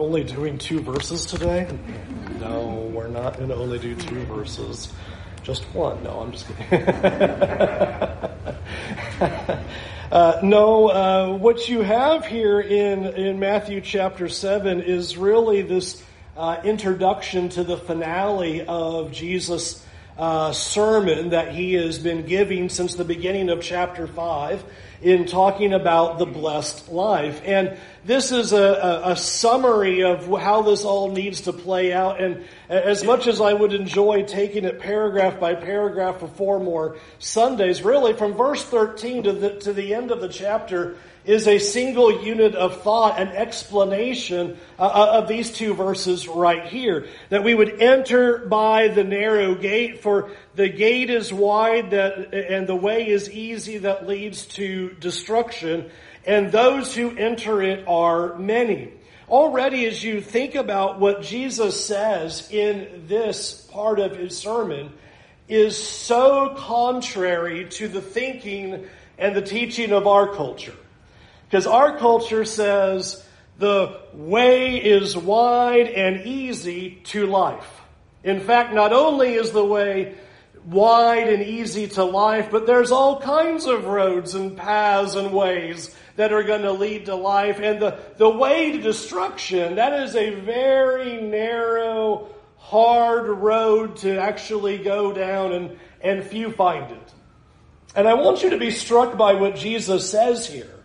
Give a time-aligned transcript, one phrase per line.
[0.00, 1.68] only doing two verses today?
[2.40, 4.90] No, we're not going to only do two verses.
[5.42, 6.02] Just one.
[6.02, 6.88] No, I'm just kidding.
[10.10, 16.02] uh, no, uh, what you have here in, in Matthew chapter 7 is really this
[16.34, 19.84] uh, introduction to the finale of Jesus'
[20.20, 24.62] uh, sermon that he has been giving since the beginning of chapter 5
[25.00, 27.40] in talking about the blessed life.
[27.46, 32.20] And this is a, a, a, summary of how this all needs to play out.
[32.20, 36.98] And as much as I would enjoy taking it paragraph by paragraph for four more
[37.18, 41.58] Sundays, really from verse 13 to the, to the end of the chapter, is a
[41.58, 47.06] single unit of thought, an explanation uh, uh, of these two verses right here.
[47.28, 52.66] That we would enter by the narrow gate, for the gate is wide that, and
[52.66, 55.90] the way is easy that leads to destruction,
[56.24, 58.92] and those who enter it are many.
[59.28, 64.92] Already, as you think about what Jesus says in this part of his sermon,
[65.48, 68.86] is so contrary to the thinking
[69.18, 70.74] and the teaching of our culture.
[71.50, 73.26] Because our culture says
[73.58, 77.80] the way is wide and easy to life.
[78.22, 80.14] In fact, not only is the way
[80.64, 85.92] wide and easy to life, but there's all kinds of roads and paths and ways
[86.14, 87.58] that are going to lead to life.
[87.58, 92.28] And the, the way to destruction, that is a very narrow,
[92.58, 97.14] hard road to actually go down and, and few find it.
[97.96, 100.79] And I want you to be struck by what Jesus says here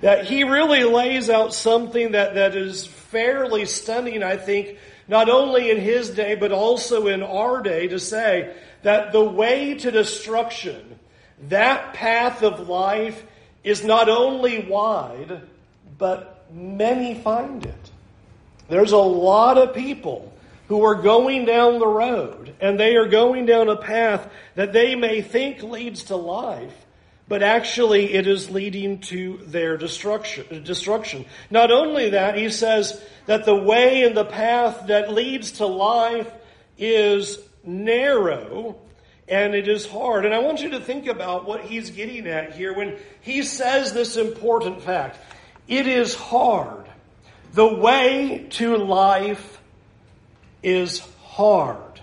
[0.00, 5.70] that he really lays out something that, that is fairly stunning, I think, not only
[5.70, 10.98] in his day, but also in our day to say that the way to destruction,
[11.48, 13.22] that path of life
[13.62, 15.42] is not only wide,
[15.98, 17.90] but many find it.
[18.68, 20.32] There's a lot of people
[20.68, 24.94] who are going down the road and they are going down a path that they
[24.94, 26.86] may think leads to life,
[27.30, 30.64] but actually it is leading to their destruction.
[30.64, 31.24] destruction.
[31.48, 36.28] Not only that, he says that the way and the path that leads to life
[36.76, 38.80] is narrow
[39.28, 40.24] and it is hard.
[40.24, 43.92] And I want you to think about what he's getting at here when he says
[43.92, 45.16] this important fact.
[45.68, 46.84] It is hard.
[47.52, 49.60] The way to life
[50.64, 52.00] is hard.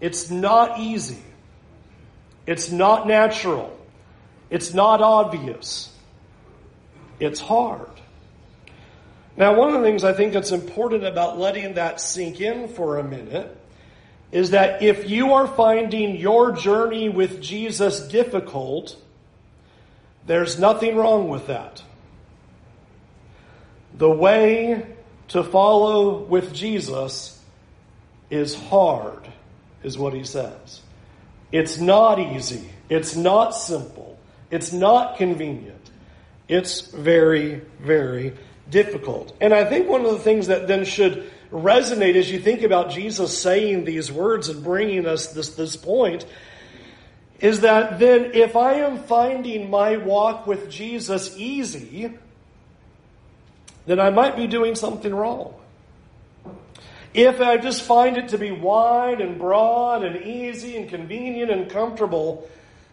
[0.00, 1.22] It's not easy.
[2.46, 3.76] It's not natural.
[4.50, 5.92] It's not obvious.
[7.18, 7.90] It's hard.
[9.36, 12.98] Now, one of the things I think that's important about letting that sink in for
[12.98, 13.54] a minute
[14.32, 18.96] is that if you are finding your journey with Jesus difficult,
[20.26, 21.82] there's nothing wrong with that.
[23.94, 24.86] The way
[25.28, 27.42] to follow with Jesus
[28.30, 29.26] is hard,
[29.82, 30.80] is what he says.
[31.52, 32.68] It's not easy.
[32.88, 34.18] It's not simple.
[34.50, 35.90] It's not convenient.
[36.48, 38.34] It's very, very
[38.70, 39.36] difficult.
[39.40, 42.90] And I think one of the things that then should resonate as you think about
[42.90, 46.26] Jesus saying these words and bringing us this, this point
[47.40, 52.12] is that then if I am finding my walk with Jesus easy,
[53.86, 55.54] then I might be doing something wrong.
[57.16, 61.70] If I just find it to be wide and broad and easy and convenient and
[61.70, 62.46] comfortable,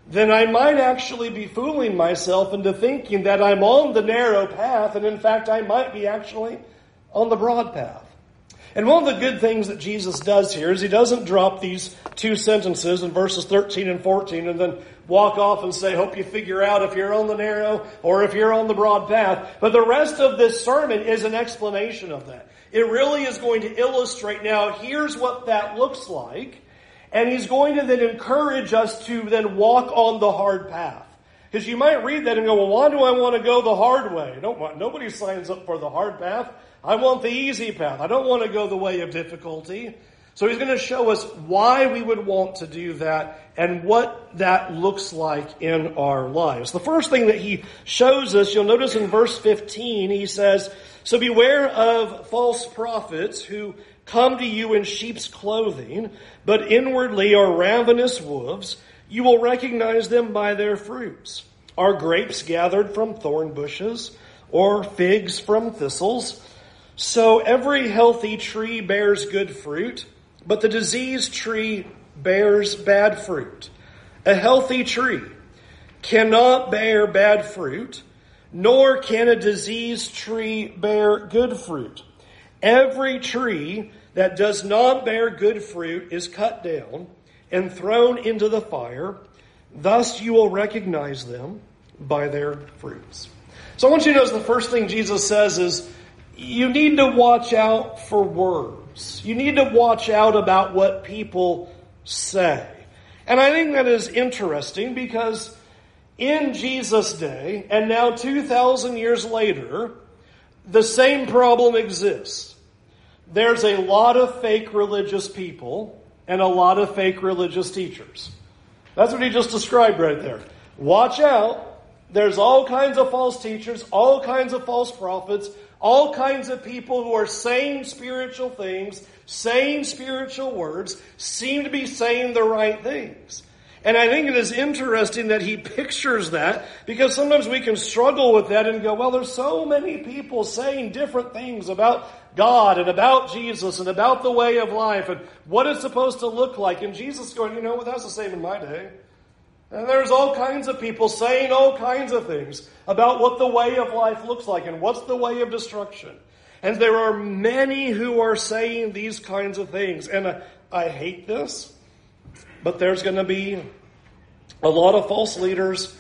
[0.08, 4.96] then I might actually be fooling myself into thinking that I'm on the narrow path,
[4.96, 6.58] and in fact, I might be actually
[7.12, 8.10] on the broad path.
[8.76, 11.94] And one of the good things that Jesus does here is he doesn't drop these
[12.16, 16.24] two sentences in verses 13 and 14 and then walk off and say, hope you
[16.24, 19.58] figure out if you're on the narrow or if you're on the broad path.
[19.60, 22.48] But the rest of this sermon is an explanation of that.
[22.74, 26.60] It really is going to illustrate now, here's what that looks like.
[27.12, 31.06] And he's going to then encourage us to then walk on the hard path.
[31.52, 33.76] Because you might read that and go, well, why do I want to go the
[33.76, 34.40] hard way?
[34.42, 36.52] Don't want, nobody signs up for the hard path.
[36.84, 38.02] I want the easy path.
[38.02, 39.96] I don't want to go the way of difficulty.
[40.34, 44.32] So he's going to show us why we would want to do that and what
[44.40, 46.72] that looks like in our lives.
[46.72, 51.20] The first thing that he shows us, you'll notice in verse 15, he says, So
[51.20, 56.12] beware of false prophets who come to you in sheep's clothing,
[56.46, 58.78] but inwardly are ravenous wolves.
[59.10, 61.44] You will recognize them by their fruits.
[61.78, 64.18] Are grapes gathered from thorn bushes,
[64.52, 66.42] or figs from thistles?
[66.96, 70.06] So every healthy tree bears good fruit,
[70.46, 73.70] but the diseased tree bears bad fruit.
[74.26, 75.24] A healthy tree
[76.02, 78.04] cannot bear bad fruit,
[78.54, 82.04] nor can a diseased tree bear good fruit.
[82.62, 87.08] Every tree that does not bear good fruit is cut down
[87.52, 89.18] and thrown into the fire.
[89.76, 91.62] Thus you will recognize them
[92.00, 93.28] by their fruits.
[93.78, 95.90] So I want you to notice the first thing Jesus says is
[96.38, 99.22] you need to watch out for words.
[99.26, 101.74] You need to watch out about what people
[102.04, 102.68] say.
[103.26, 105.56] And I think that is interesting because
[106.18, 109.92] in Jesus' day, and now 2,000 years later,
[110.66, 112.56] the same problem exists.
[113.32, 118.32] There's a lot of fake religious people and a lot of fake religious teachers.
[118.96, 120.42] That's what he just described right there.
[120.78, 121.82] Watch out.
[122.12, 125.50] There's all kinds of false teachers, all kinds of false prophets,
[125.80, 131.88] all kinds of people who are saying spiritual things, saying spiritual words, seem to be
[131.88, 133.42] saying the right things.
[133.86, 138.34] And I think it is interesting that he pictures that because sometimes we can struggle
[138.34, 142.88] with that and go, well, there's so many people saying different things about God and
[142.88, 146.82] about Jesus and about the way of life and what it's supposed to look like.
[146.82, 148.90] And Jesus going, you know, well, that's the same in my day.
[149.70, 153.78] And there's all kinds of people saying all kinds of things about what the way
[153.78, 156.16] of life looks like and what's the way of destruction.
[156.62, 160.08] And there are many who are saying these kinds of things.
[160.08, 160.42] And I,
[160.72, 161.73] I hate this
[162.64, 163.62] but there's going to be
[164.62, 165.96] a lot of false leaders,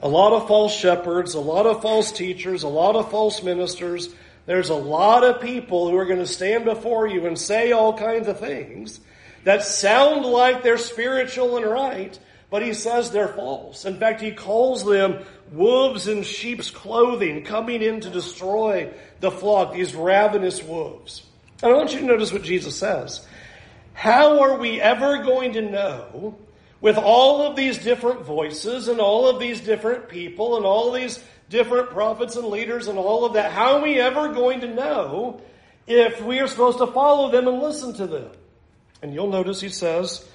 [0.00, 4.08] a lot of false shepherds, a lot of false teachers, a lot of false ministers.
[4.46, 7.96] There's a lot of people who are going to stand before you and say all
[7.96, 9.00] kinds of things
[9.44, 12.18] that sound like they're spiritual and right,
[12.50, 13.84] but he says they're false.
[13.84, 19.72] In fact, he calls them wolves in sheep's clothing coming in to destroy the flock,
[19.72, 21.22] these ravenous wolves.
[21.62, 23.26] And I want you to notice what Jesus says.
[23.96, 26.36] How are we ever going to know,
[26.82, 31.24] with all of these different voices and all of these different people and all these
[31.48, 35.40] different prophets and leaders and all of that, how are we ever going to know
[35.86, 38.30] if we are supposed to follow them and listen to them?
[39.00, 40.28] And you'll notice he says,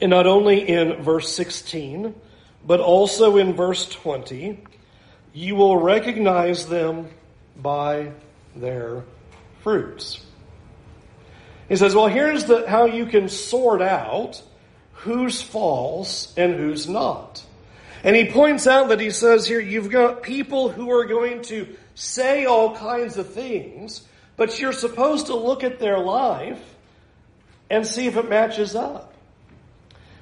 [0.00, 2.16] and not only in verse 16,
[2.66, 4.58] but also in verse 20,
[5.32, 7.10] you will recognize them
[7.56, 8.10] by
[8.56, 9.04] their
[9.62, 10.26] fruits.
[11.70, 14.42] He says, well, here's the, how you can sort out
[14.92, 17.44] who's false and who's not.
[18.02, 21.68] And he points out that he says here, you've got people who are going to
[21.94, 24.02] say all kinds of things,
[24.36, 26.60] but you're supposed to look at their life
[27.70, 29.14] and see if it matches up.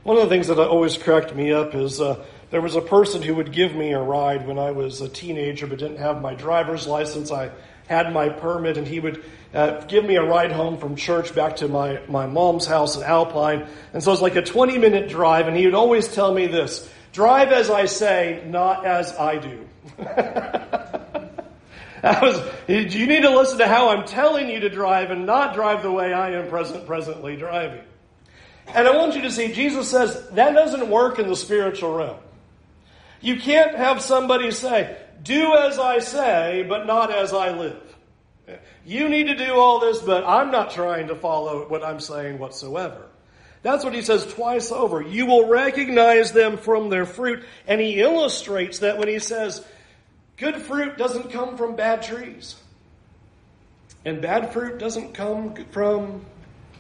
[0.03, 3.23] One of the things that always cracked me up is uh, there was a person
[3.23, 6.35] who would give me a ride when I was a teenager but didn't have my
[6.35, 7.33] driver's license.
[7.33, 7.53] I
[7.89, 9.25] had my permit, and he would
[9.55, 13.03] uh, give me a ride home from church back to my, my mom's house in
[13.03, 13.67] Alpine.
[13.95, 16.89] And so it's like a 20 minute drive, and he would always tell me this
[17.13, 19.67] drive as I say, not as I do.
[19.99, 21.33] that
[22.23, 25.83] was, you need to listen to how I'm telling you to drive and not drive
[25.83, 27.81] the way I am present, presently driving.
[28.69, 32.19] And I want you to see, Jesus says that doesn't work in the spiritual realm.
[33.21, 37.83] You can't have somebody say, do as I say, but not as I live.
[38.87, 42.39] You need to do all this, but I'm not trying to follow what I'm saying
[42.39, 43.07] whatsoever.
[43.63, 45.03] That's what he says twice over.
[45.03, 47.45] You will recognize them from their fruit.
[47.67, 49.65] And he illustrates that when he says,
[50.37, 52.57] good fruit doesn't come from bad trees.
[54.05, 56.25] And bad fruit doesn't come from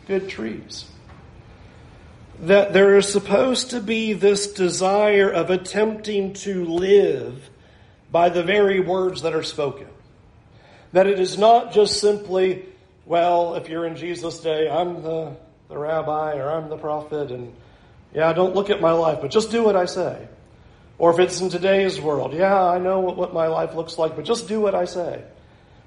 [0.06, 0.86] good trees.
[2.40, 7.50] That there is supposed to be this desire of attempting to live
[8.10, 9.88] by the very words that are spoken.
[10.92, 12.64] That it is not just simply,
[13.04, 15.36] well, if you're in Jesus' day, I'm the,
[15.68, 17.54] the rabbi or I'm the prophet, and
[18.14, 20.28] yeah, don't look at my life, but just do what I say.
[20.96, 24.16] Or if it's in today's world, yeah, I know what, what my life looks like,
[24.16, 25.22] but just do what I say.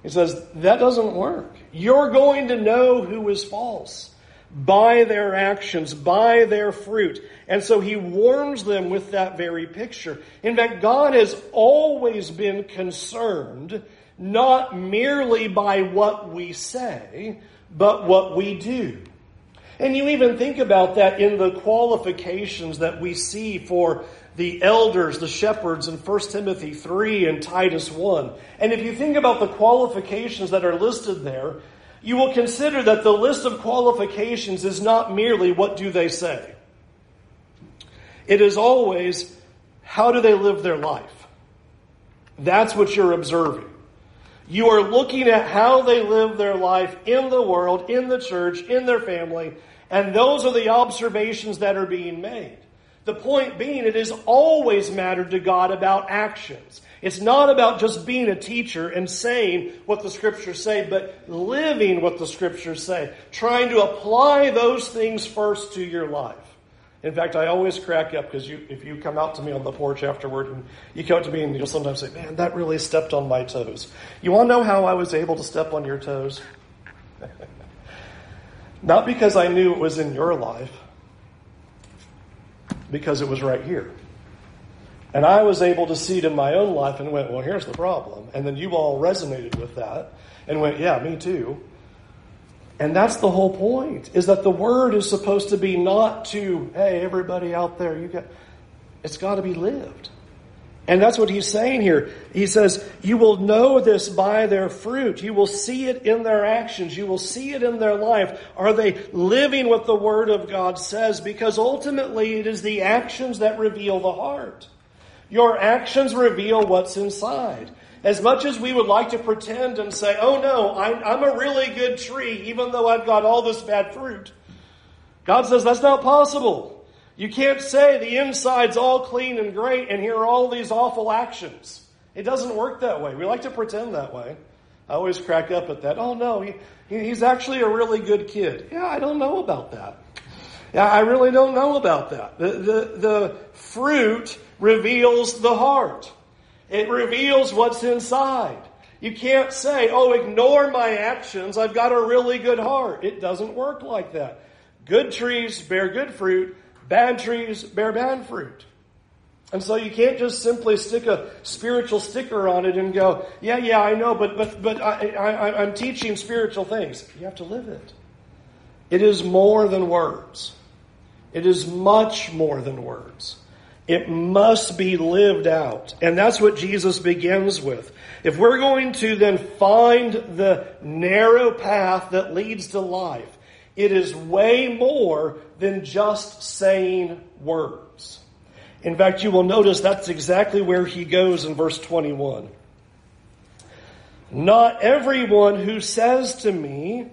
[0.04, 1.56] He says, that doesn't work.
[1.72, 4.11] You're going to know who is false
[4.56, 7.22] by their actions, by their fruit.
[7.48, 10.22] And so he warns them with that very picture.
[10.44, 13.84] In fact, God has always been concerned
[14.18, 17.40] not merely by what we say,
[17.76, 19.02] but what we do.
[19.80, 24.06] And you even think about that in the qualifications that we see for
[24.36, 28.32] the elders, the shepherds in 1 Timothy 3 and Titus 1.
[28.60, 31.56] And if you think about the qualifications that are listed there,
[32.02, 36.56] you will consider that the list of qualifications is not merely what do they say.
[38.28, 39.36] It is always
[39.84, 41.28] how do they live their life.
[42.40, 43.70] That's what you're observing.
[44.48, 48.62] You are looking at how they live their life in the world, in the church,
[48.62, 49.54] in their family,
[49.90, 52.58] and those are the observations that are being made.
[53.06, 56.82] The point being, it has always mattered to God about actions.
[57.02, 62.02] It's not about just being a teacher and saying what the scriptures say, but living
[62.02, 63.12] what the scriptures say.
[63.32, 66.38] Trying to apply those things first to your life.
[67.04, 69.64] In fact, I always crack up because you, if you come out to me on
[69.64, 72.78] the porch afterward and you come to me and you'll sometimes say, man, that really
[72.78, 73.92] stepped on my toes.
[74.22, 76.42] You want to know how I was able to step on your toes?
[78.84, 80.72] Not because I knew it was in your life,
[82.92, 83.92] because it was right here.
[85.14, 87.66] And I was able to see it in my own life and went, well, here's
[87.66, 88.30] the problem.
[88.34, 90.14] And then you all resonated with that
[90.48, 91.62] and went, yeah, me too.
[92.80, 96.72] And that's the whole point, is that the word is supposed to be not to,
[96.74, 98.26] hey, everybody out there, you got,
[99.04, 100.10] it's got to be lived.
[100.88, 102.10] And that's what he's saying here.
[102.34, 105.22] He says, You will know this by their fruit.
[105.22, 106.98] You will see it in their actions.
[106.98, 108.42] You will see it in their life.
[108.58, 111.22] Are they living what the Word of God says?
[111.22, 114.68] Because ultimately it is the actions that reveal the heart.
[115.32, 117.72] Your actions reveal what's inside.
[118.04, 121.74] As much as we would like to pretend and say, Oh no, I'm, a really
[121.74, 124.34] good tree, even though I've got all this bad fruit.
[125.24, 126.86] God says that's not possible.
[127.16, 131.10] You can't say the inside's all clean and great and here are all these awful
[131.12, 131.88] actions.
[132.14, 133.16] It doesn't work that way.
[133.16, 134.36] We like to pretend that way.
[134.90, 135.98] I always crack up at that.
[135.98, 136.56] Oh no, he,
[136.90, 138.68] he's actually a really good kid.
[138.70, 139.98] Yeah, I don't know about that.
[140.74, 142.38] I really don't know about that.
[142.38, 146.12] The, the, the fruit reveals the heart.
[146.70, 148.62] It reveals what's inside.
[149.02, 151.58] You can't say, oh, ignore my actions.
[151.58, 153.04] I've got a really good heart.
[153.04, 154.46] It doesn't work like that.
[154.86, 156.56] Good trees bear good fruit.
[156.88, 158.66] Bad trees bear bad fruit.
[159.52, 163.58] And so you can't just simply stick a spiritual sticker on it and go, yeah,
[163.58, 167.06] yeah, I know, but, but, but I, I, I'm teaching spiritual things.
[167.20, 167.94] You have to live it.
[168.90, 170.54] It is more than words.
[171.34, 173.38] It is much more than words.
[173.88, 175.96] It must be lived out.
[176.02, 177.92] And that's what Jesus begins with.
[178.24, 183.38] If we're going to then find the narrow path that leads to life,
[183.76, 188.20] it is way more than just saying words.
[188.84, 192.50] In fact, you will notice that's exactly where he goes in verse 21.
[194.32, 197.08] Not everyone who says to me,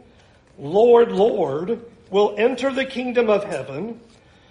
[0.58, 4.00] Lord, Lord, will enter the kingdom of heaven,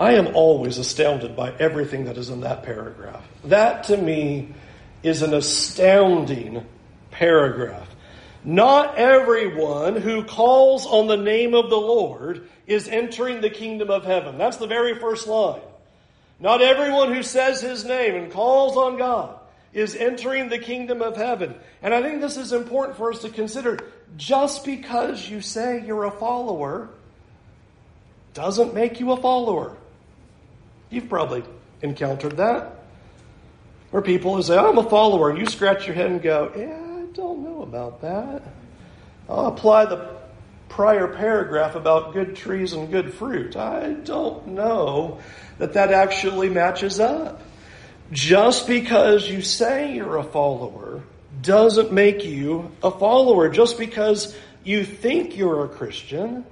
[0.00, 3.22] I am always astounded by everything that is in that paragraph.
[3.44, 4.54] That to me
[5.02, 6.64] is an astounding
[7.10, 7.86] paragraph.
[8.42, 14.04] Not everyone who calls on the name of the Lord is entering the kingdom of
[14.04, 14.38] heaven.
[14.38, 15.60] That's the very first line.
[16.38, 19.38] Not everyone who says his name and calls on God
[19.74, 21.54] is entering the kingdom of heaven.
[21.82, 23.78] And I think this is important for us to consider.
[24.16, 26.88] Just because you say you're a follower
[28.32, 29.76] doesn't make you a follower.
[30.90, 31.44] You've probably
[31.82, 32.76] encountered that.
[33.90, 36.74] Where people who say, I'm a follower, and you scratch your head and go, Yeah,
[36.74, 38.42] I don't know about that.
[39.28, 40.20] I'll apply the
[40.68, 43.56] prior paragraph about good trees and good fruit.
[43.56, 45.20] I don't know
[45.58, 47.42] that that actually matches up.
[48.12, 51.02] Just because you say you're a follower
[51.42, 53.48] doesn't make you a follower.
[53.48, 56.44] Just because you think you're a Christian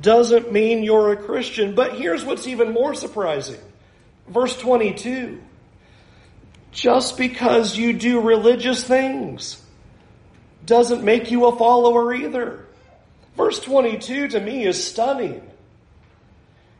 [0.00, 1.74] doesn't mean you're a Christian.
[1.74, 3.60] But here's what's even more surprising.
[4.28, 5.40] Verse 22.
[6.72, 9.62] Just because you do religious things
[10.64, 12.66] doesn't make you a follower either.
[13.36, 15.42] Verse 22 to me is stunning.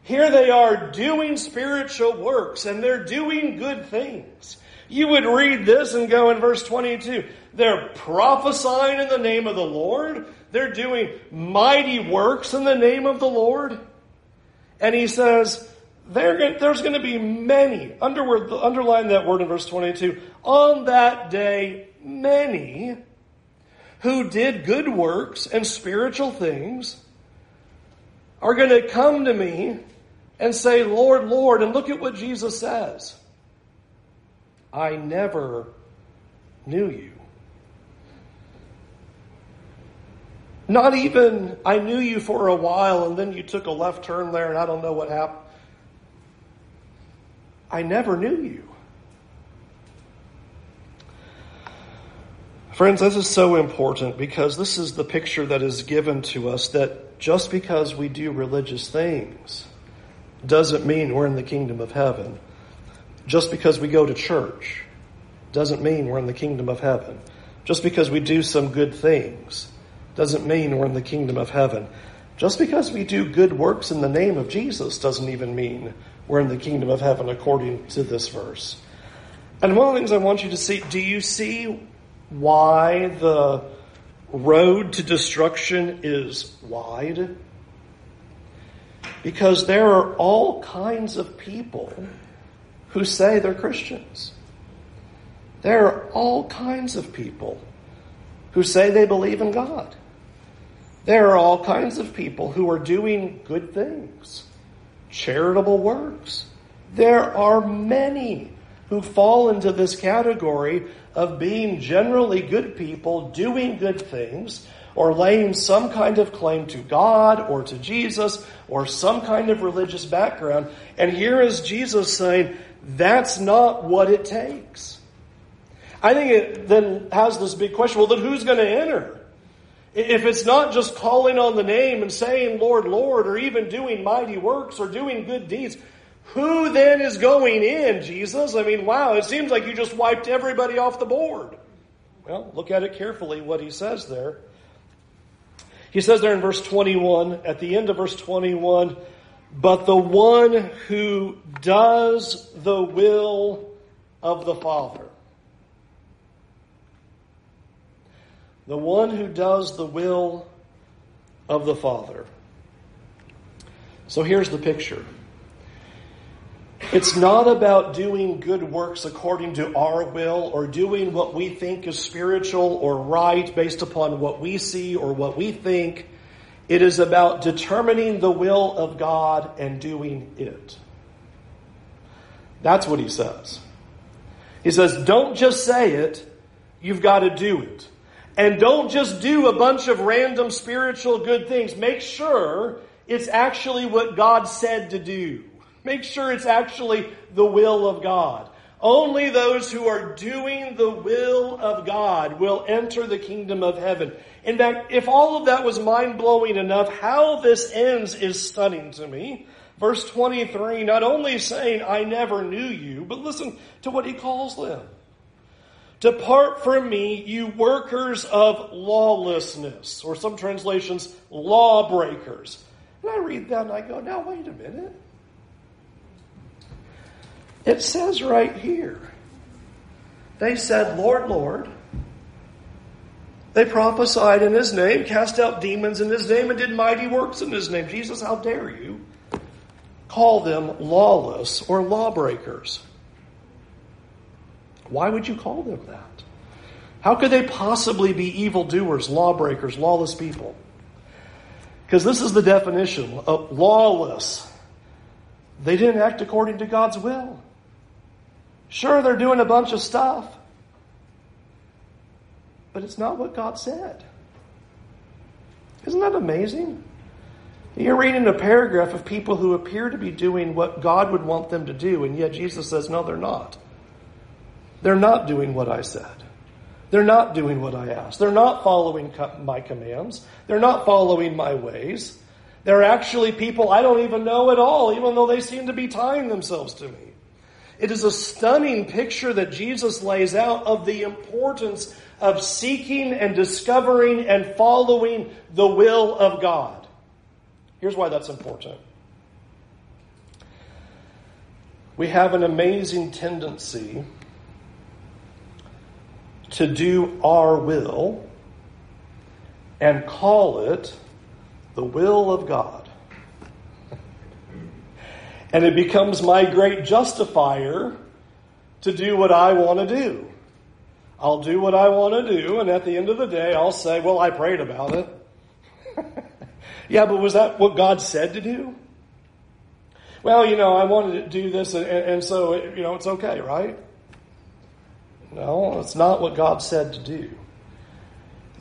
[0.03, 4.57] Here they are doing spiritual works and they're doing good things.
[4.89, 7.25] You would read this and go in verse 22.
[7.55, 10.27] They're prophesying in the name of the Lord.
[10.53, 13.79] They're doing mighty works in the name of the Lord.
[14.81, 15.69] And he says,
[16.09, 22.97] there's going to be many, underline that word in verse 22, on that day, many
[24.01, 27.03] who did good works and spiritual things
[28.41, 29.81] are going to come to me
[30.39, 33.17] and say, Lord, Lord, and look at what Jesus says.
[34.73, 35.69] I never
[36.67, 37.16] knew you.
[40.69, 44.33] Not even, I knew you for a while and then you took a left turn
[44.33, 45.47] there and I don't know what happened.
[47.71, 48.69] I never knew you.
[52.73, 56.69] Friends, this is so important because this is the picture that is given to us
[56.69, 59.67] that just because we do religious things
[60.45, 62.39] doesn't mean we're in the kingdom of heaven.
[63.27, 64.83] Just because we go to church
[65.53, 67.19] doesn't mean we're in the kingdom of heaven.
[67.65, 69.69] Just because we do some good things
[70.17, 71.87] doesn't mean we're in the kingdom of heaven.
[72.37, 75.95] Just because we do good works in the name of Jesus doesn't even mean
[76.29, 78.81] we're in the kingdom of heaven according to this verse.
[79.63, 81.89] And one of the things I want you to see, do you see
[82.29, 83.63] why the
[84.33, 87.37] road to destruction is wide?
[89.23, 91.93] Because there are all kinds of people
[92.91, 94.33] who say they're Christians.
[95.63, 97.61] There are all kinds of people
[98.53, 99.95] who say they believe in God.
[101.07, 104.43] There are all kinds of people who are doing good things,
[105.09, 106.47] charitable works.
[106.95, 108.53] There are many
[108.89, 115.55] who fall into this category of being generally good people, doing good things, or laying
[115.55, 120.69] some kind of claim to God or to Jesus or some kind of religious background.
[120.99, 124.99] And here is Jesus saying, that's not what it takes.
[126.03, 129.21] I think it then has this big question well, then who's going to enter?
[129.97, 134.05] If it's not just calling on the name and saying, Lord, Lord, or even doing
[134.05, 135.79] mighty works or doing good deeds,
[136.35, 138.55] who then is going in, Jesus?
[138.55, 141.57] I mean, wow, it seems like you just wiped everybody off the board.
[142.29, 144.41] Well, look at it carefully, what he says there.
[145.93, 148.99] He says there in verse 21, at the end of verse 21,
[149.55, 150.53] but the one
[150.89, 153.71] who does the will
[154.23, 155.07] of the Father.
[158.67, 160.47] The one who does the will
[161.49, 162.27] of the Father.
[164.09, 165.05] So here's the picture.
[166.93, 171.87] It's not about doing good works according to our will or doing what we think
[171.87, 176.07] is spiritual or right based upon what we see or what we think.
[176.69, 180.77] It is about determining the will of God and doing it.
[182.63, 183.61] That's what he says.
[184.63, 186.29] He says, don't just say it,
[186.81, 187.89] you've got to do it.
[188.37, 191.75] And don't just do a bunch of random spiritual good things.
[191.75, 195.45] Make sure it's actually what God said to do.
[195.85, 198.51] Make sure it's actually the will of God.
[198.79, 204.13] Only those who are doing the will of God will enter the kingdom of heaven.
[204.45, 208.91] In fact, if all of that was mind blowing enough, how this ends is stunning
[208.93, 209.47] to me.
[209.79, 214.57] Verse 23, not only saying, I never knew you, but listen to what he calls
[214.57, 214.87] them.
[216.07, 222.63] Depart from me, you workers of lawlessness, or some translations, lawbreakers.
[223.03, 224.95] And I read that and I go, now wait a minute.
[227.65, 229.01] It says right here,
[230.39, 231.69] they said, Lord, Lord.
[233.55, 237.43] They prophesied in his name, cast out demons in his name, and did mighty works
[237.43, 237.89] in his name.
[237.89, 239.05] Jesus, how dare you
[240.07, 242.81] call them lawless or lawbreakers?
[244.89, 246.23] Why would you call them that?
[247.01, 250.55] How could they possibly be evildoers, lawbreakers, lawless people?
[251.87, 254.51] Because this is the definition of lawless.
[255.63, 257.41] They didn't act according to God's will.
[258.69, 260.27] Sure, they're doing a bunch of stuff,
[262.73, 264.03] but it's not what God said.
[265.87, 266.83] Isn't that amazing?
[267.77, 271.51] You're reading a paragraph of people who appear to be doing what God would want
[271.51, 273.57] them to do, and yet Jesus says, no, they're not.
[274.83, 276.23] They're not doing what I said.
[276.91, 278.19] They're not doing what I asked.
[278.19, 279.13] They're not following
[279.43, 280.25] my commands.
[280.47, 282.19] They're not following my ways.
[282.65, 285.89] They're actually people I don't even know at all, even though they seem to be
[285.89, 287.13] tying themselves to me.
[287.79, 293.35] It is a stunning picture that Jesus lays out of the importance of seeking and
[293.35, 296.87] discovering and following the will of God.
[297.81, 298.81] Here's why that's important.
[301.97, 304.05] We have an amazing tendency
[306.51, 308.29] to do our will
[309.81, 310.95] and call it
[311.75, 312.87] the will of God
[315.57, 317.97] and it becomes my great justifier
[318.83, 320.29] to do what I want to do.
[321.19, 323.73] I'll do what I want to do, and at the end of the day, I'll
[323.73, 325.09] say, Well, I prayed about it.
[326.91, 328.75] yeah, but was that what God said to do?
[330.23, 333.07] Well, you know, I wanted to do this, and, and so, it, you know, it's
[333.07, 333.79] okay, right?
[335.33, 337.31] No, it's not what God said to do.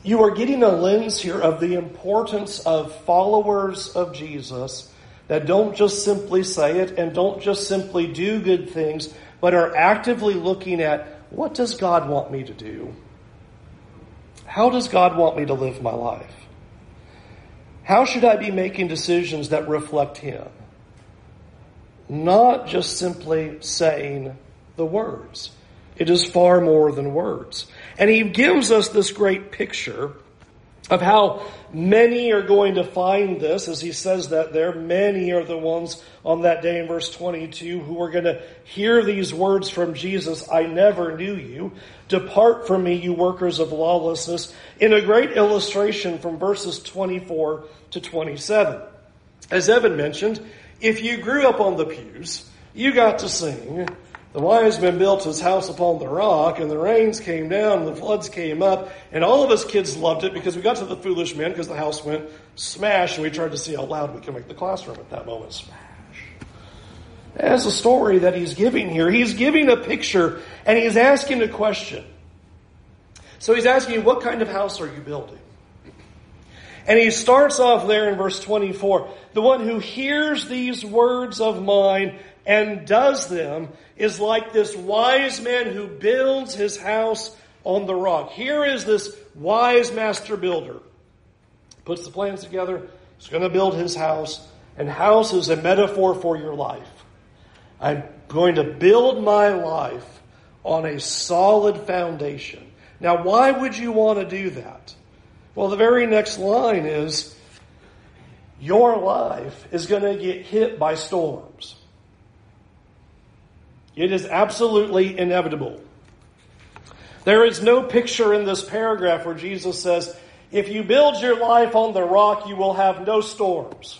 [0.02, 4.92] You are getting a lens here of the importance of followers of Jesus
[5.28, 9.74] that don't just simply say it and don't just simply do good things, but are
[9.74, 12.94] actively looking at what does God want me to do?
[14.44, 16.34] How does God want me to live my life?
[17.82, 20.46] How should I be making decisions that reflect Him?
[22.08, 24.36] Not just simply saying
[24.76, 25.50] the words.
[25.98, 27.66] It is far more than words.
[27.98, 30.14] And He gives us this great picture
[30.88, 35.44] of how many are going to find this, as he says that there, many are
[35.44, 39.68] the ones on that day in verse 22 who are going to hear these words
[39.68, 41.72] from Jesus, I never knew you.
[42.08, 48.00] Depart from me, you workers of lawlessness, in a great illustration from verses 24 to
[48.00, 48.80] 27.
[49.50, 50.40] As Evan mentioned,
[50.80, 53.88] if you grew up on the pews, you got to sing,
[54.36, 57.88] the wise man built his house upon the rock, and the rains came down, and
[57.88, 60.84] the floods came up, and all of us kids loved it because we got to
[60.84, 64.14] the foolish men because the house went smash, and we tried to see how loud
[64.14, 65.78] we could make the classroom at that moment smash.
[67.34, 71.48] As a story that he's giving here, he's giving a picture, and he's asking a
[71.48, 72.04] question.
[73.38, 75.38] So he's asking, what kind of house are you building?
[76.86, 79.08] And he starts off there in verse 24.
[79.32, 85.40] The one who hears these words of mine and does them is like this wise
[85.40, 88.30] man who builds his house on the rock.
[88.30, 90.78] Here is this wise master builder.
[91.84, 92.88] Puts the plans together.
[93.18, 94.46] He's going to build his house.
[94.78, 96.88] And house is a metaphor for your life.
[97.80, 100.22] I'm going to build my life
[100.62, 102.70] on a solid foundation.
[103.00, 104.94] Now, why would you want to do that?
[105.54, 107.34] Well, the very next line is
[108.60, 111.76] your life is going to get hit by storms.
[113.96, 115.80] It is absolutely inevitable.
[117.24, 120.16] There is no picture in this paragraph where Jesus says,
[120.52, 123.98] if you build your life on the rock, you will have no storms.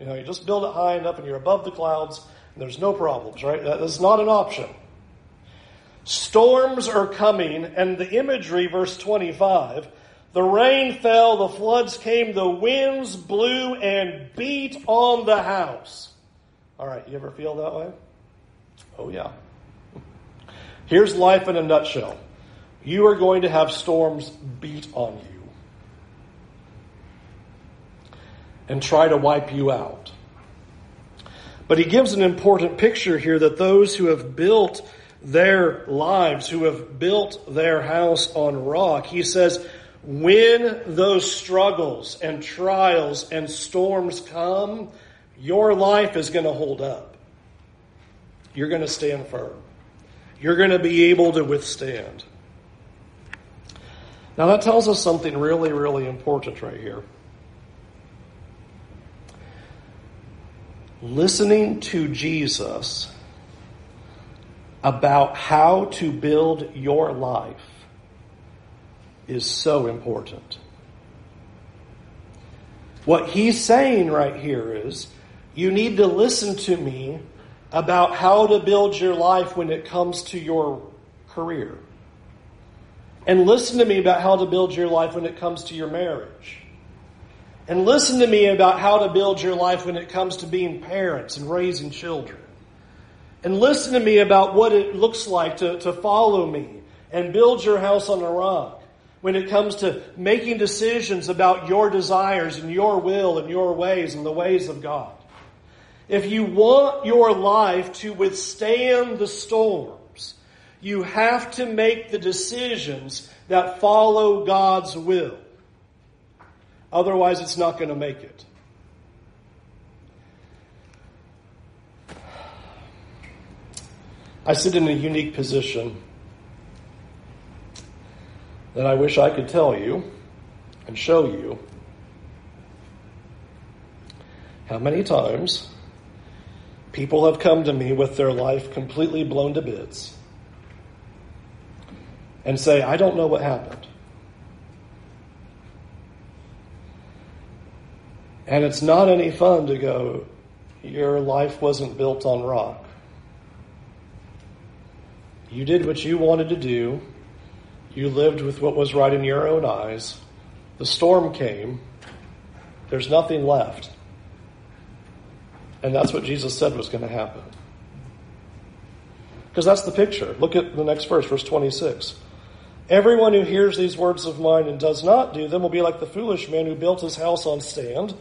[0.00, 2.24] You know, you just build it high enough and you're above the clouds
[2.54, 3.62] and there's no problems, right?
[3.62, 4.68] That is not an option.
[6.04, 9.86] Storms are coming, and the imagery, verse 25,
[10.32, 16.12] the rain fell, the floods came, the winds blew and beat on the house.
[16.78, 17.92] All right, you ever feel that way?
[18.98, 19.32] Oh, yeah.
[20.86, 22.18] Here's life in a nutshell
[22.84, 25.42] you are going to have storms beat on you
[28.68, 30.10] and try to wipe you out.
[31.68, 34.86] But he gives an important picture here that those who have built
[35.22, 39.64] their lives, who have built their house on rock, he says,
[40.02, 44.90] when those struggles and trials and storms come,
[45.38, 47.12] your life is going to hold up
[48.54, 49.54] you're going to stand firm.
[50.40, 52.24] You're going to be able to withstand.
[54.36, 57.02] Now, that tells us something really, really important right here.
[61.02, 63.10] Listening to Jesus
[64.82, 67.56] about how to build your life
[69.28, 70.58] is so important.
[73.04, 75.08] What he's saying right here is
[75.54, 77.20] you need to listen to me
[77.72, 80.82] about how to build your life when it comes to your
[81.30, 81.78] career.
[83.26, 85.88] And listen to me about how to build your life when it comes to your
[85.88, 86.58] marriage.
[87.68, 90.80] And listen to me about how to build your life when it comes to being
[90.80, 92.38] parents and raising children.
[93.44, 96.80] And listen to me about what it looks like to, to follow me
[97.10, 98.82] and build your house on a rock
[99.20, 104.14] when it comes to making decisions about your desires and your will and your ways
[104.14, 105.12] and the ways of God.
[106.08, 110.34] If you want your life to withstand the storms,
[110.80, 115.38] you have to make the decisions that follow God's will.
[116.92, 118.44] Otherwise, it's not going to make it.
[124.44, 126.02] I sit in a unique position
[128.74, 130.10] that I wish I could tell you
[130.86, 131.58] and show you
[134.66, 135.68] how many times
[136.92, 140.14] People have come to me with their life completely blown to bits
[142.44, 143.86] and say, I don't know what happened.
[148.46, 150.26] And it's not any fun to go,
[150.82, 152.84] your life wasn't built on rock.
[155.50, 157.00] You did what you wanted to do.
[157.94, 160.18] You lived with what was right in your own eyes.
[160.78, 161.80] The storm came.
[162.90, 163.91] There's nothing left.
[165.82, 167.42] And that's what Jesus said was going to happen.
[169.50, 170.34] Because that's the picture.
[170.38, 172.14] Look at the next verse, verse 26.
[172.88, 176.00] Everyone who hears these words of mine and does not do them will be like
[176.00, 178.14] the foolish man who built his house on sand.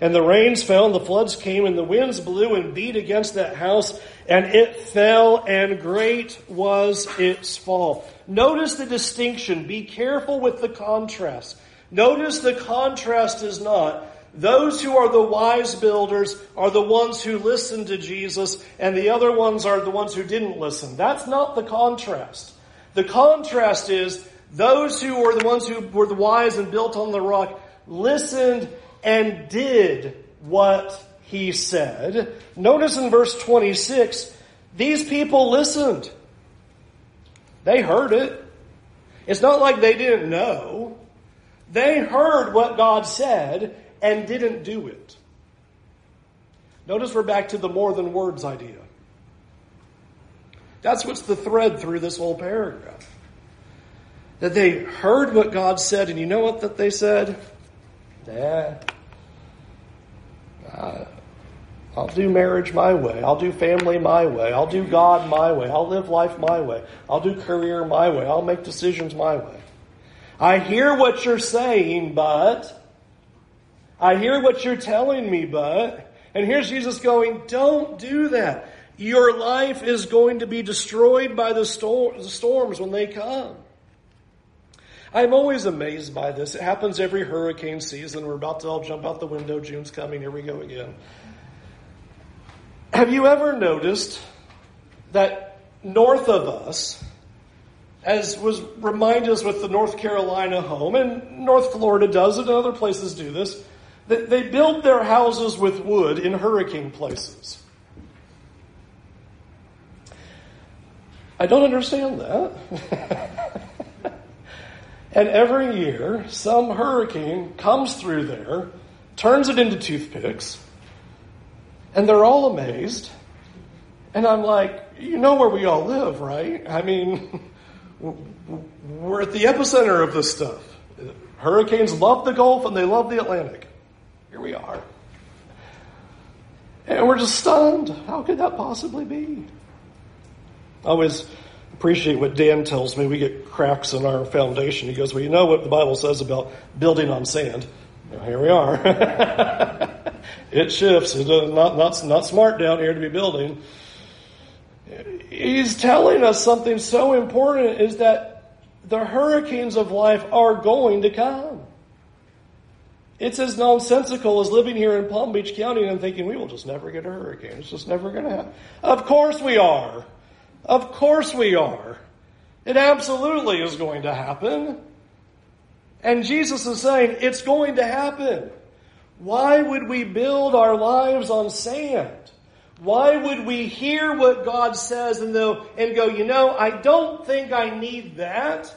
[0.00, 3.34] And the rains fell, and the floods came, and the winds blew and beat against
[3.34, 8.08] that house, and it fell, and great was its fall.
[8.28, 9.66] Notice the distinction.
[9.66, 11.58] Be careful with the contrast.
[11.90, 17.38] Notice the contrast is not those who are the wise builders are the ones who
[17.38, 20.96] listened to Jesus, and the other ones are the ones who didn't listen.
[20.96, 22.52] That's not the contrast.
[22.94, 27.10] The contrast is those who were the ones who were the wise and built on
[27.10, 28.68] the rock listened
[29.02, 32.34] and did what he said.
[32.56, 34.34] Notice in verse 26,
[34.76, 36.10] these people listened.
[37.64, 38.44] They heard it.
[39.26, 40.98] It's not like they didn't know.
[41.70, 45.16] They heard what God said and didn't do it.
[46.86, 48.78] Notice we're back to the more than words idea.
[50.82, 53.08] That's what's the thread through this whole paragraph.
[54.40, 57.38] That they heard what God said, and you know what that they said?
[58.26, 58.74] Nah.
[60.72, 61.04] Uh,
[61.96, 63.22] I'll do marriage my way.
[63.22, 64.52] I'll do family my way.
[64.52, 65.68] I'll do God my way.
[65.68, 66.84] I'll live life my way.
[67.10, 68.24] I'll do career my way.
[68.24, 69.60] I'll make decisions my way.
[70.38, 72.77] I hear what you're saying, but
[74.00, 76.14] I hear what you're telling me, but.
[76.34, 78.68] And here's Jesus going, don't do that.
[78.96, 83.56] Your life is going to be destroyed by the, storm, the storms when they come.
[85.12, 86.54] I'm always amazed by this.
[86.54, 88.26] It happens every hurricane season.
[88.26, 89.58] We're about to all jump out the window.
[89.58, 90.20] June's coming.
[90.20, 90.94] Here we go again.
[92.92, 94.20] Have you ever noticed
[95.12, 97.02] that north of us,
[98.02, 102.50] as was reminded us with the North Carolina home, and North Florida does it, and
[102.50, 103.62] other places do this,
[104.08, 107.62] they build their houses with wood in hurricane places.
[111.38, 112.52] I don't understand that.
[115.12, 118.68] and every year, some hurricane comes through there,
[119.16, 120.58] turns it into toothpicks,
[121.94, 123.10] and they're all amazed.
[124.14, 126.68] And I'm like, you know where we all live, right?
[126.68, 127.50] I mean,
[128.00, 130.62] we're at the epicenter of this stuff.
[131.36, 133.67] Hurricanes love the Gulf and they love the Atlantic.
[134.30, 134.82] Here we are.
[136.86, 137.90] And we're just stunned.
[138.06, 139.44] How could that possibly be?
[140.84, 141.26] I always
[141.74, 143.06] appreciate what Dan tells me.
[143.06, 144.88] We get cracks in our foundation.
[144.88, 147.66] He goes, Well, you know what the Bible says about building on sand.
[148.24, 148.74] Here we are.
[150.50, 151.14] it shifts.
[151.14, 153.62] It's not, not, not smart down here to be building.
[155.28, 161.10] He's telling us something so important is that the hurricanes of life are going to
[161.10, 161.60] come.
[163.18, 166.66] It's as nonsensical as living here in Palm Beach County and thinking we will just
[166.66, 167.58] never get a hurricane.
[167.58, 168.52] It's just never going to happen.
[168.82, 170.04] Of course we are.
[170.64, 171.98] Of course we are.
[172.64, 174.80] It absolutely is going to happen.
[176.02, 178.50] And Jesus is saying it's going to happen.
[179.18, 182.30] Why would we build our lives on sand?
[182.80, 187.50] Why would we hear what God says and, and go, you know, I don't think
[187.50, 188.72] I need that.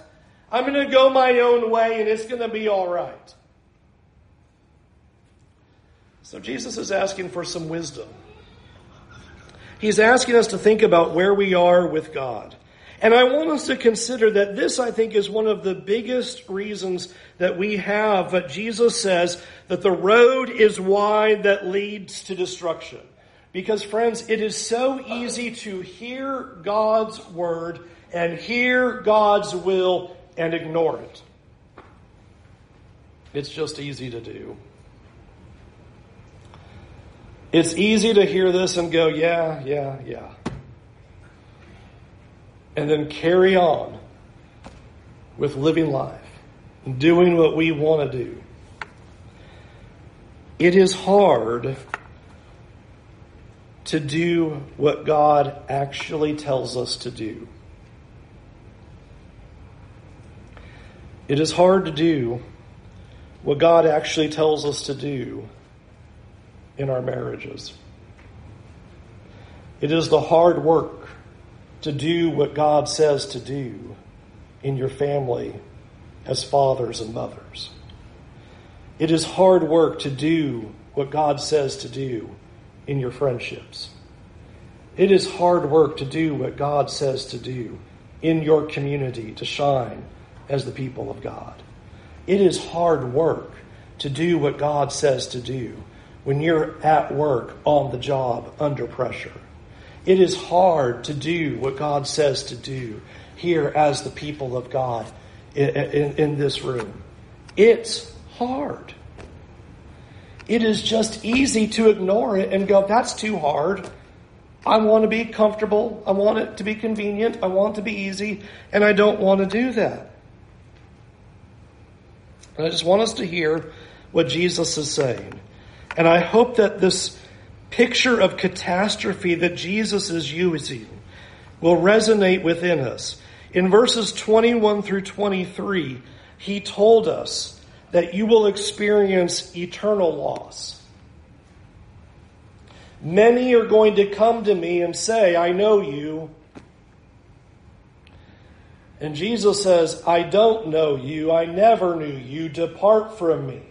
[0.51, 3.35] I'm going to go my own way and it's going to be all right.
[6.31, 8.07] So Jesus is asking for some wisdom.
[9.81, 12.55] He's asking us to think about where we are with God.
[13.01, 16.47] And I want us to consider that this, I think, is one of the biggest
[16.47, 22.35] reasons that we have But Jesus says that the road is wide that leads to
[22.35, 23.01] destruction.
[23.51, 30.53] Because friends, it is so easy to hear God's word and hear God's will and
[30.53, 31.23] ignore it.
[33.33, 34.55] It's just easy to do.
[37.51, 40.31] It's easy to hear this and go, yeah, yeah, yeah.
[42.77, 43.99] And then carry on
[45.37, 46.21] with living life
[46.85, 48.41] and doing what we want to do.
[50.59, 51.75] It is hard
[53.85, 57.47] to do what God actually tells us to do.
[61.27, 62.41] It is hard to do
[63.43, 65.49] what God actually tells us to do
[66.81, 67.73] in our marriages.
[69.79, 71.09] It is the hard work
[71.81, 73.95] to do what God says to do
[74.63, 75.55] in your family
[76.25, 77.69] as fathers and mothers.
[78.99, 82.29] It is hard work to do what God says to do
[82.85, 83.89] in your friendships.
[84.97, 87.79] It is hard work to do what God says to do
[88.21, 90.03] in your community to shine
[90.49, 91.61] as the people of God.
[92.27, 93.53] It is hard work
[93.99, 95.81] to do what God says to do
[96.23, 99.31] when you're at work on the job under pressure.
[100.05, 103.01] It is hard to do what God says to do
[103.35, 105.11] here as the people of God
[105.55, 107.01] in, in, in this room.
[107.57, 108.93] It's hard.
[110.47, 113.89] it is just easy to ignore it and go, that's too hard.
[114.65, 116.03] I want to be comfortable.
[116.05, 117.39] I want it to be convenient.
[117.41, 118.41] I want to be easy.
[118.71, 120.11] And I don't want to do that.
[122.57, 123.71] And I just want us to hear
[124.11, 125.39] what Jesus is saying.
[125.97, 127.17] And I hope that this
[127.69, 130.87] picture of catastrophe that Jesus is using
[131.59, 133.21] will resonate within us.
[133.53, 136.01] In verses 21 through 23,
[136.37, 137.59] he told us
[137.91, 140.81] that you will experience eternal loss.
[143.01, 146.29] Many are going to come to me and say, I know you.
[148.99, 151.31] And Jesus says, I don't know you.
[151.31, 152.47] I never knew you.
[152.47, 153.61] Depart from me.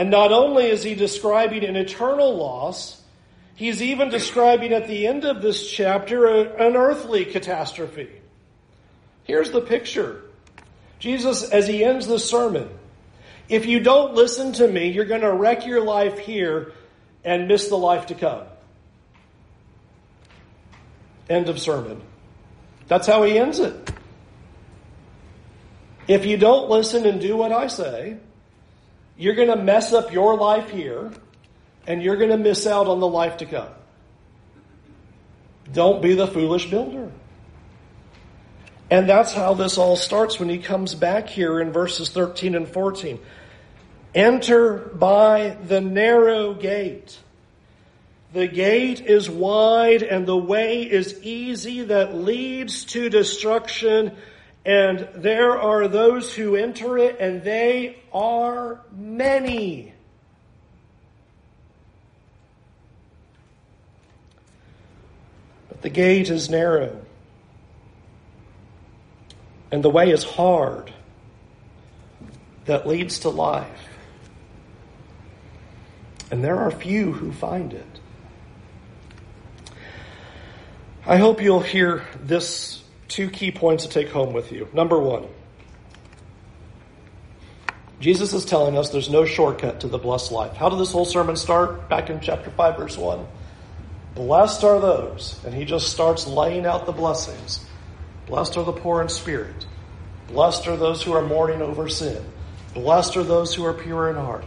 [0.00, 3.02] And not only is he describing an eternal loss,
[3.54, 8.08] he's even describing at the end of this chapter an earthly catastrophe.
[9.24, 10.22] Here's the picture
[11.00, 12.70] Jesus, as he ends the sermon,
[13.50, 16.72] if you don't listen to me, you're going to wreck your life here
[17.22, 18.44] and miss the life to come.
[21.28, 22.00] End of sermon.
[22.88, 23.92] That's how he ends it.
[26.08, 28.16] If you don't listen and do what I say,
[29.20, 31.12] you're going to mess up your life here
[31.86, 33.68] and you're going to miss out on the life to come.
[35.70, 37.12] Don't be the foolish builder.
[38.90, 42.66] And that's how this all starts when he comes back here in verses 13 and
[42.66, 43.20] 14.
[44.14, 47.18] Enter by the narrow gate.
[48.32, 54.16] The gate is wide and the way is easy that leads to destruction.
[54.64, 59.92] And there are those who enter it, and they are many.
[65.68, 67.00] But the gate is narrow
[69.72, 70.92] and the way is hard
[72.66, 73.88] that leads to life.
[76.30, 77.86] And there are few who find it.
[81.06, 82.79] I hope you'll hear this
[83.10, 84.68] two key points to take home with you.
[84.72, 85.26] Number one,
[88.00, 90.54] Jesus is telling us there's no shortcut to the blessed life.
[90.56, 91.90] How did this whole sermon start?
[91.90, 93.26] Back in chapter 5, verse 1.
[94.14, 97.66] Blessed are those, and he just starts laying out the blessings
[98.30, 99.66] Blessed are the poor in spirit.
[100.28, 102.24] Blessed are those who are mourning over sin.
[102.74, 104.44] Blessed are those who are pure in heart.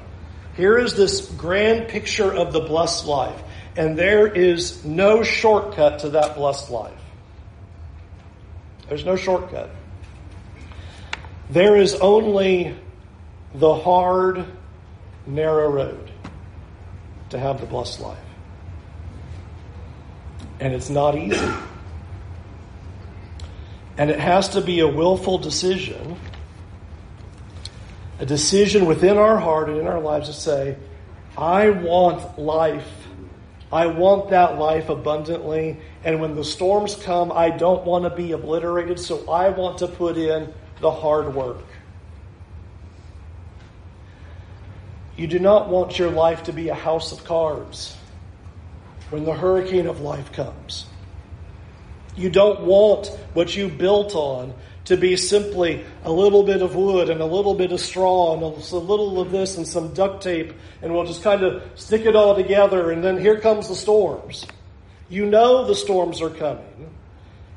[0.56, 3.44] Here is this grand picture of the blessed life,
[3.76, 7.03] and there is no shortcut to that blessed life.
[8.88, 9.70] There's no shortcut.
[11.50, 12.76] There is only
[13.54, 14.46] the hard,
[15.26, 16.12] narrow road
[17.30, 18.18] to have the blessed life.
[20.60, 21.54] And it's not easy.
[23.98, 26.18] And it has to be a willful decision,
[28.20, 30.78] a decision within our heart and in our lives to say,
[31.38, 33.03] I want life.
[33.74, 35.80] I want that life abundantly.
[36.04, 39.88] And when the storms come, I don't want to be obliterated, so I want to
[39.88, 41.66] put in the hard work.
[45.18, 47.98] You do not want your life to be a house of cards
[49.10, 50.86] when the hurricane of life comes.
[52.16, 54.54] You don't want what you built on
[54.86, 58.44] to be simply a little bit of wood and a little bit of straw and
[58.44, 62.16] a little of this and some duct tape, and we'll just kind of stick it
[62.16, 64.46] all together, and then here comes the storms.
[65.10, 66.90] You know the storms are coming,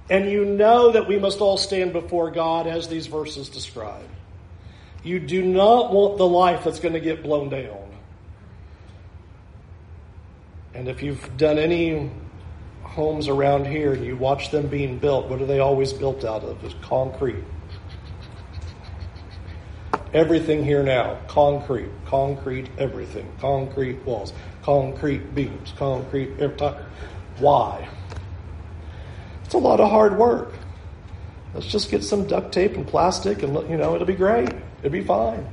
[0.08, 4.08] and you know that we must all stand before God as these verses describe.
[5.02, 7.90] You do not want the life that's going to get blown down.
[10.74, 12.10] And if you've done any
[12.96, 16.42] homes around here and you watch them being built, what are they always built out
[16.42, 16.64] of?
[16.64, 17.44] Is concrete.
[20.14, 24.32] Everything here now, concrete, concrete, everything, concrete walls,
[24.62, 26.30] concrete beams, concrete.
[27.38, 27.86] Why?
[29.44, 30.54] It's a lot of hard work.
[31.52, 34.48] Let's just get some duct tape and plastic, and you know it'll be great.
[34.78, 35.46] It'll be fine.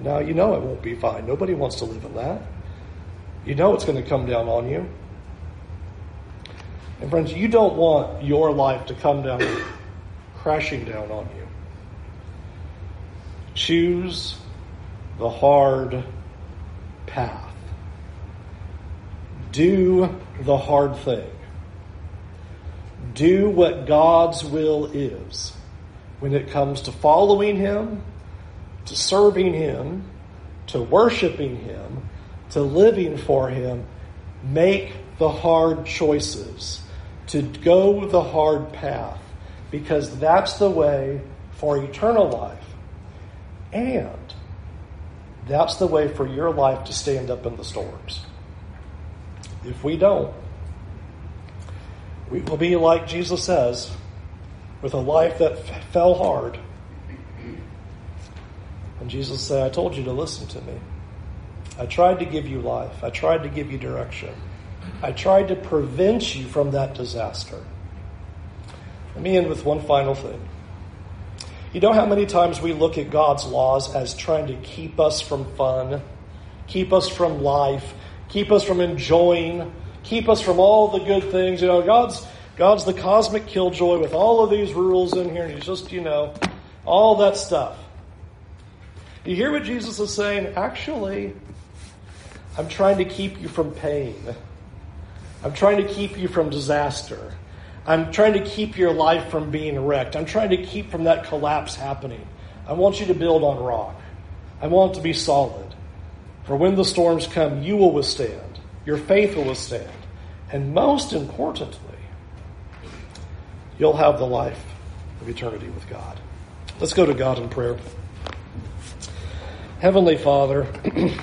[0.00, 1.26] Now you know it won't be fine.
[1.26, 2.42] Nobody wants to live in that.
[3.46, 4.86] You know it's going to come down on you.
[7.00, 9.42] And friends, you don't want your life to come down,
[10.36, 11.46] crashing down on you.
[13.54, 14.36] Choose
[15.18, 16.04] the hard
[17.06, 17.54] path.
[19.52, 21.30] Do the hard thing.
[23.14, 25.52] Do what God's will is
[26.20, 28.02] when it comes to following Him,
[28.86, 30.04] to serving Him,
[30.68, 32.08] to worshiping Him,
[32.50, 33.84] to living for Him.
[34.42, 36.80] Make the hard choices
[37.28, 39.20] to go the hard path
[39.70, 41.20] because that's the way
[41.52, 42.64] for eternal life.
[43.72, 44.08] And
[45.46, 48.24] That's the way for your life to stand up in the storms.
[49.64, 50.34] If we don't,
[52.30, 53.90] we will be like Jesus says,
[54.80, 56.58] with a life that f- fell hard.
[59.00, 60.78] And Jesus said, I told you to listen to me.
[61.78, 63.02] I tried to give you life.
[63.02, 64.34] I tried to give you direction.
[65.02, 67.62] I tried to prevent you from that disaster.
[69.14, 70.40] Let me end with one final thing.
[71.72, 75.20] You know how many times we look at God's laws as trying to keep us
[75.20, 76.02] from fun,
[76.66, 77.94] keep us from life,
[78.28, 79.72] keep us from enjoying,
[80.04, 81.60] keep us from all the good things.
[81.60, 82.24] You know, God's
[82.56, 86.00] God's the cosmic killjoy with all of these rules in here, and He's just, you
[86.00, 86.32] know,
[86.84, 87.76] all that stuff.
[89.24, 90.54] You hear what Jesus is saying?
[90.54, 91.34] Actually,
[92.56, 94.14] I'm trying to keep you from pain.
[95.44, 97.34] I'm trying to keep you from disaster.
[97.86, 100.16] I'm trying to keep your life from being wrecked.
[100.16, 102.26] I'm trying to keep from that collapse happening.
[102.66, 104.00] I want you to build on rock.
[104.62, 105.74] I want it to be solid.
[106.44, 108.58] For when the storms come, you will withstand.
[108.86, 109.90] Your faith will withstand.
[110.50, 111.98] And most importantly,
[113.78, 114.64] you'll have the life
[115.20, 116.18] of eternity with God.
[116.80, 117.76] Let's go to God in prayer.
[119.80, 120.66] Heavenly Father,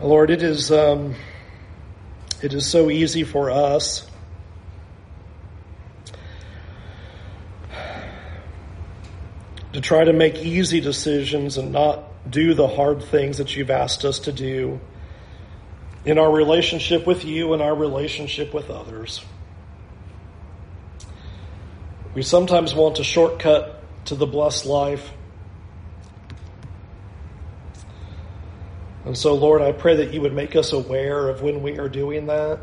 [0.00, 0.72] Lord, it is.
[0.72, 1.14] Um,
[2.42, 4.06] it is so easy for us
[9.72, 14.04] to try to make easy decisions and not do the hard things that you've asked
[14.04, 14.80] us to do
[16.04, 19.24] in our relationship with you and our relationship with others.
[22.14, 25.12] We sometimes want a shortcut to the blessed life
[29.10, 31.88] And so, Lord, I pray that you would make us aware of when we are
[31.88, 32.60] doing that.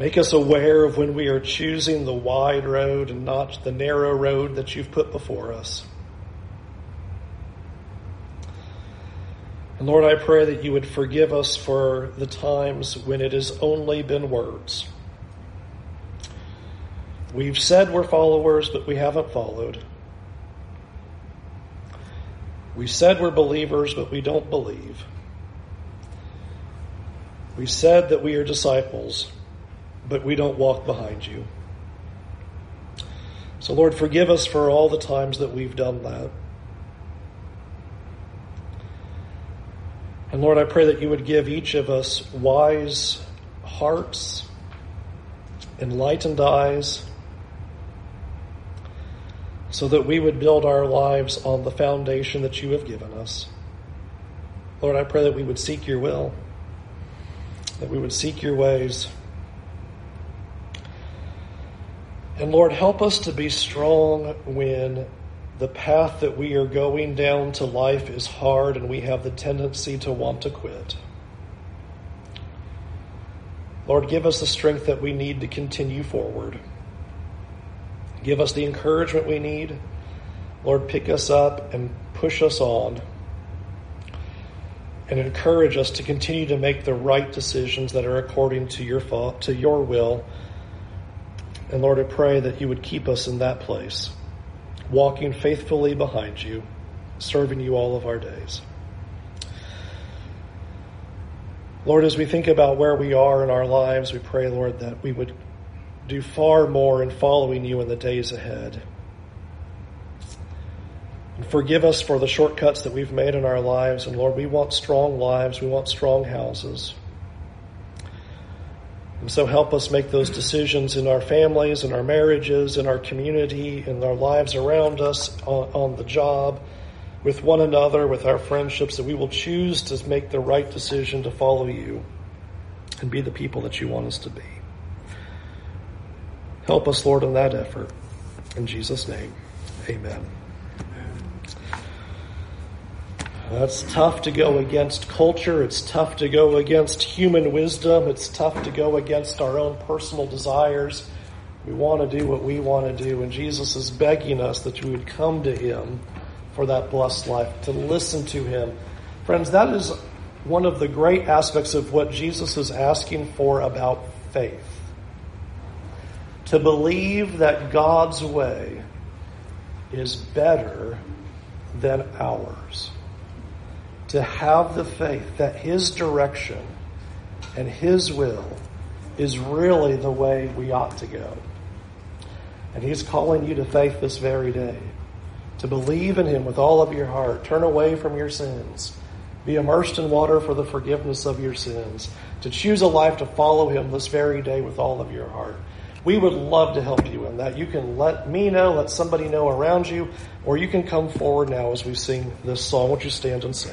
[0.00, 4.12] Make us aware of when we are choosing the wide road and not the narrow
[4.12, 5.86] road that you've put before us.
[9.78, 13.56] And Lord, I pray that you would forgive us for the times when it has
[13.60, 14.88] only been words.
[17.32, 19.84] We've said we're followers, but we haven't followed.
[22.76, 25.04] We said we're believers, but we don't believe.
[27.56, 29.30] We said that we are disciples,
[30.08, 31.44] but we don't walk behind you.
[33.60, 36.30] So, Lord, forgive us for all the times that we've done that.
[40.32, 43.24] And Lord, I pray that you would give each of us wise
[43.62, 44.48] hearts,
[45.78, 47.04] enlightened eyes,
[49.74, 53.48] so that we would build our lives on the foundation that you have given us.
[54.80, 56.32] Lord, I pray that we would seek your will,
[57.80, 59.08] that we would seek your ways.
[62.36, 65.06] And Lord, help us to be strong when
[65.58, 69.30] the path that we are going down to life is hard and we have the
[69.32, 70.96] tendency to want to quit.
[73.88, 76.60] Lord, give us the strength that we need to continue forward.
[78.24, 79.78] Give us the encouragement we need.
[80.64, 83.00] Lord, pick us up and push us on.
[85.08, 89.00] And encourage us to continue to make the right decisions that are according to your
[89.00, 90.24] thought, to your will.
[91.70, 94.10] And Lord, I pray that you would keep us in that place,
[94.90, 96.62] walking faithfully behind you,
[97.18, 98.62] serving you all of our days.
[101.84, 105.02] Lord, as we think about where we are in our lives, we pray, Lord, that
[105.02, 105.34] we would
[106.08, 108.82] do far more in following you in the days ahead.
[111.36, 114.06] And forgive us for the shortcuts that we've made in our lives.
[114.06, 115.60] And Lord, we want strong lives.
[115.60, 116.94] We want strong houses.
[119.20, 122.98] And so help us make those decisions in our families, in our marriages, in our
[122.98, 126.60] community, in our lives around us, on, on the job,
[127.22, 131.22] with one another, with our friendships, that we will choose to make the right decision
[131.22, 132.04] to follow you
[133.00, 134.42] and be the people that you want us to be.
[136.66, 137.90] Help us, Lord, in that effort.
[138.56, 139.32] In Jesus' name,
[139.88, 140.24] amen.
[143.50, 145.62] That's tough to go against culture.
[145.62, 148.08] It's tough to go against human wisdom.
[148.08, 151.08] It's tough to go against our own personal desires.
[151.66, 153.22] We want to do what we want to do.
[153.22, 156.00] And Jesus is begging us that we would come to Him
[156.54, 158.76] for that blessed life, to listen to Him.
[159.26, 159.90] Friends, that is
[160.44, 164.73] one of the great aspects of what Jesus is asking for about faith
[166.46, 168.82] to believe that God's way
[169.92, 170.98] is better
[171.80, 172.90] than ours.
[174.08, 176.64] To have the faith that His direction
[177.56, 178.44] and His will
[179.16, 181.36] is really the way we ought to go.
[182.74, 184.78] And He's calling you to faith this very day.
[185.58, 188.92] to believe in Him with all of your heart, turn away from your sins,
[189.46, 193.26] be immersed in water for the forgiveness of your sins, to choose a life to
[193.26, 195.56] follow Him this very day with all of your heart.
[196.04, 197.56] We would love to help you in that.
[197.56, 200.10] You can let me know, let somebody know around you,
[200.44, 202.90] or you can come forward now as we sing this song.
[202.90, 203.72] Would you stand and sing?